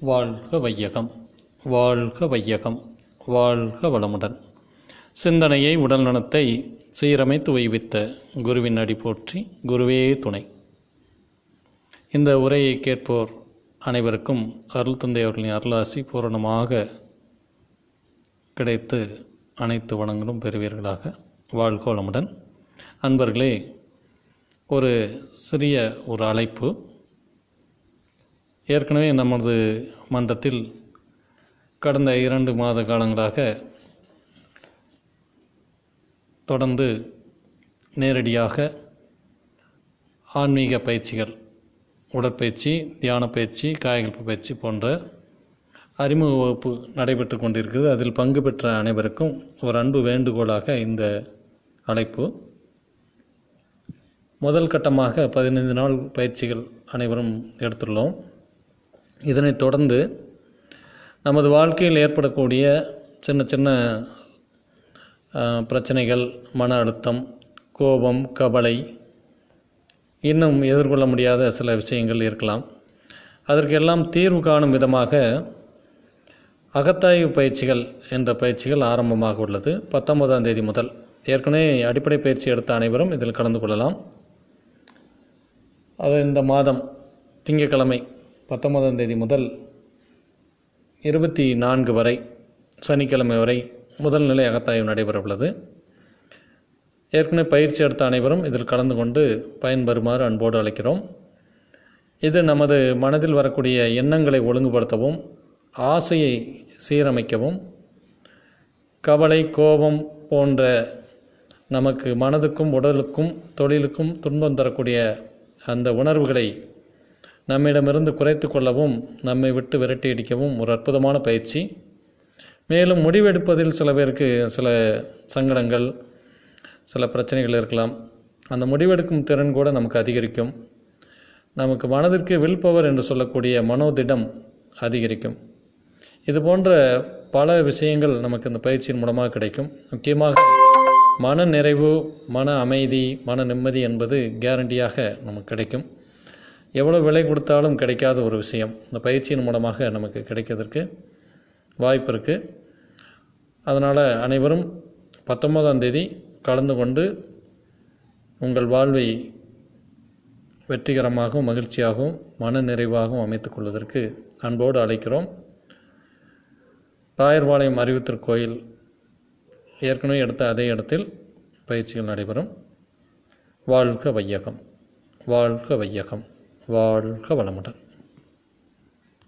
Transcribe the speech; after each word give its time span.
வாழ்க 0.00 0.58
வையகம். 0.58 1.28
வாழ்க 1.64 2.26
வையகம். 2.26 2.98
வாழ்க 3.26 3.88
வளமுடன். 3.88 4.40
சிந்தனையை 5.12 5.76
உடல் 5.76 6.02
நலத்தை 6.02 6.78
சீரமைத்து 7.00 7.52
வைவித்த 7.52 8.18
குருவின் 8.42 8.76
அடி 8.76 8.94
போற்றி 8.94 9.58
குருவே 9.66 10.18
துணை. 10.18 10.46
இந்த 12.10 12.40
உரையை 12.40 12.80
கேட்போர் 12.80 13.30
அனைவருக்கும் 13.78 14.64
அருள் 14.68 14.96
தந்தை 14.96 15.22
அவர்களின் 15.22 15.52
அருளாசி 15.52 16.02
பூரணமாக 16.02 16.90
கிடைத்து 18.54 19.26
அனைத்து 19.54 19.96
வளங்களும் 19.96 20.40
பெறுவீர்களாக. 20.40 21.14
வாழ்க 21.50 21.94
வளமுடன். 21.94 22.36
அன்பர்களே 23.02 23.76
ஒரு 24.66 25.22
சிறிய 25.30 26.02
ஒரு 26.06 26.24
அழைப்பு. 26.24 26.89
ஏற்கனவே 28.74 29.12
நமது 29.12 29.52
மன்றத்தில் 30.08 30.60
கடந்த 31.82 32.10
இரண்டு 32.18 32.54
மாத 32.54 32.80
காலங்களாக 32.80 33.62
தொடர்ந்து 36.48 36.86
நேரடியாக 37.94 38.72
ஆன்மீக 40.28 40.78
பயிற்சிகள் 40.78 41.32
உடற்பயிற்சி 42.12 42.96
தியான 42.98 43.28
பயிற்சி 43.28 43.70
காயகல்ப 43.84 44.24
பயிற்சி 44.24 44.54
போன்ற 44.54 44.86
அறிமுக 45.96 46.34
வகுப்பு 46.36 46.88
நடைபெற்று 46.94 47.38
கொண்டிருக்கிறது. 47.38 47.90
அதில் 47.90 48.12
பங்கு 48.12 48.42
பெற்ற 48.42 48.76
அனைவருக்கும் 48.76 49.32
ஒரு 49.60 49.78
அன்பு 49.78 50.00
வேண்டுகோளாக 50.00 50.76
இந்த 50.78 51.04
அழைப்பு. 51.86 52.24
முதல் 54.38 54.66
கட்டமாக 54.66 55.30
பதினைந்து 55.30 55.72
நாள் 55.72 55.96
பயிற்சிகள் 56.18 56.70
அனைவரும் 56.86 57.32
எடுத்துள்ளோம். 57.58 58.14
இதனைத் 59.20 59.58
தொடர்ந்து 59.58 59.98
நமது 61.22 61.48
வாழ்க்கையில் 61.48 62.00
ஏற்படக்கூடிய 62.02 62.64
சின்ன 63.20 63.42
சின்ன 63.46 63.68
பிரச்சனைகள் 65.68 66.24
மன 66.52 66.76
அழுத்தம் 66.78 67.20
கோபம் 67.72 68.22
கவலை 68.32 68.74
இன்னும் 70.20 70.58
எதிர்கொள்ள 70.62 71.06
முடியாத 71.06 71.50
சில 71.50 71.74
விஷயங்கள் 71.74 72.24
இருக்கலாம். 72.28 72.62
அதற்கெல்லாம் 73.46 74.02
தீர்வு 74.08 74.40
காணும் 74.40 74.70
விதமாக 74.70 75.12
அகத்தாய்வு 76.74 77.28
பயிற்சிகள் 77.32 77.82
என்ற 78.10 78.34
பயிற்சிகள் 78.34 78.86
ஆரம்பமாக 78.90 79.44
உள்ளது. 79.46 79.72
பத்தொன்பதாம் 79.94 80.46
தேதி 80.48 80.62
முதல் 80.62 80.90
ஏற்கனவே 81.24 81.82
அடிப்படை 81.82 82.18
பயிற்சி 82.18 82.46
எடுத்த 82.50 82.74
அனைவரும் 82.74 83.12
இதில் 83.12 83.36
கலந்து 83.38 83.60
கொள்ளலாம். 83.60 83.96
அது 85.96 86.16
இந்த 86.28 86.42
மாதம் 86.52 86.80
திங்கட்கிழமை 87.46 88.00
பத்தொன்பதாம் 88.50 88.96
தேதி 88.96 89.16
முதல் 89.16 89.44
இருபத்தி 91.04 91.44
நான்கு 91.54 91.92
வரை 91.92 92.20
சனிக்கிழமை 92.86 93.36
வரை 93.38 93.54
முதல் 93.98 94.22
நிலை 94.22 94.44
அகத்தாய்வு 94.48 94.88
நடைபெறவுள்ளது. 94.88 95.48
ஏற்கனவே 97.10 97.48
பயிற்சி 97.48 97.84
எடுத்த 97.84 98.04
அனைவரும் 98.04 98.42
இதில் 98.44 98.64
கலந்து 98.64 98.94
கொண்டு 98.94 99.22
பயன்பெறுமாறு 99.60 100.22
அன்போடு 100.28 100.62
அழைக்கிறோம். 100.62 101.02
இது 102.20 102.42
நமது 102.42 102.78
மனதில் 102.96 103.32
வரக்கூடிய 103.32 103.88
எண்ணங்களை 103.88 104.40
ஒழுங்குபடுத்தவும் 104.40 105.18
ஆசையை 105.74 106.66
சீரமைக்கவும் 106.88 107.58
கவலை 109.00 109.50
கோபம் 109.50 110.00
போன்ற 110.28 110.72
நமக்கு 111.68 112.14
மனதுக்கும் 112.14 112.74
உடலுக்கும் 112.80 113.30
தொழிலுக்கும் 113.54 114.12
துன்பம் 114.18 114.54
தரக்கூடிய 114.54 114.98
அந்த 115.66 115.94
உணர்வுகளை 115.94 116.46
நம்மிடமிருந்து 117.50 118.12
குறைத்து 118.18 118.46
கொள்ளவும் 118.48 118.94
நம்மை 119.28 119.50
விட்டு 119.56 119.76
விரட்டி 119.82 120.08
அடிக்கவும் 120.12 120.54
ஒரு 120.62 120.70
அற்புதமான 120.76 121.16
பயிற்சி. 121.28 121.60
மேலும் 122.72 123.00
முடிவெடுப்பதில் 123.04 123.76
சில 123.78 123.92
பேருக்கு 123.94 124.28
சில 124.56 124.68
சங்கடங்கள் 125.34 125.86
சில 126.92 127.08
பிரச்சனைகள் 127.14 127.56
இருக்கலாம். 127.60 127.92
அந்த 128.54 128.64
முடிவெடுக்கும் 128.66 129.26
திறன் 129.28 129.56
கூட 129.58 129.68
நமக்கு 129.76 129.98
அதிகரிக்கும். 129.98 130.50
நமக்கு 131.56 131.86
மனதிற்கு 131.94 132.34
வில் 132.42 132.62
பவர் 132.64 132.88
என்று 132.90 133.02
சொல்லக்கூடிய 133.10 133.62
மனோதிடம் 133.70 134.24
அதிகரிக்கும். 134.86 135.36
இது 136.30 136.38
போன்ற 136.42 136.70
பல 137.36 137.48
விஷயங்கள் 137.68 138.14
நமக்கு 138.26 138.48
இந்த 138.50 138.60
பயிற்சியின் 138.66 139.00
மூலமாக 139.02 139.32
கிடைக்கும். 139.36 139.70
முக்கியமாக 139.90 140.42
மன 141.18 141.44
நிறைவு 141.54 141.92
மன 142.36 142.58
அமைதி 142.64 143.04
மன 143.28 143.44
நிம்மதி 143.44 143.80
என்பது 143.88 144.18
கேரண்டியாக 144.44 144.96
நமக்கு 145.24 145.50
கிடைக்கும். 145.52 145.86
எவ்வளோ 146.72 147.00
விலை 147.00 147.22
கொடுத்தாலும் 147.26 147.74
கிடைக்காத 147.74 148.22
ஒரு 148.22 148.36
விஷயம். 148.36 148.72
இந்த 148.84 148.98
பயிற்சியின் 148.98 149.44
மூலமாக 149.44 149.88
நமக்கு 149.88 150.20
கிடைக்கிறதுக்கு 150.28 150.82
வாய்ப்பு 151.76 152.12
இருக்குது 152.12 152.48
அதனால் 153.66 154.04
அனைவரும் 154.20 154.64
பத்தொன்பதாம் 155.24 155.78
தேதி 155.78 156.02
கலந்து 156.42 156.74
கொண்டு 156.74 157.04
உங்கள் 158.40 158.66
வாழ்வை 158.66 159.34
வெற்றிகரமாகவும் 160.68 161.48
மகிழ்ச்சியாகவும் 161.48 162.14
மன 162.38 162.62
நிறைவாகவும் 162.62 163.22
அமைத்துக் 163.22 163.54
கொள்வதற்கு 163.54 164.00
அன்போடு 164.38 164.86
அழைக்கிறோம். 164.86 165.28
ராயர்பாளையம் 167.18 167.80
அறிவுத்திருக்கோயில் 167.82 168.56
ஏற்கனவே 169.80 170.18
எடுத்த 170.18 170.48
அதே 170.48 170.66
இடத்தில் 170.66 171.06
பயிற்சிகள் 171.66 172.04
நடைபெறும். 172.04 172.50
வாழ்க 173.64 174.12
வையகம். 174.12 174.60
வாழ்க 175.26 175.76
வையகம். 175.76 176.24
வாழ்க 176.70 177.34
வளமுடன் 177.34 177.78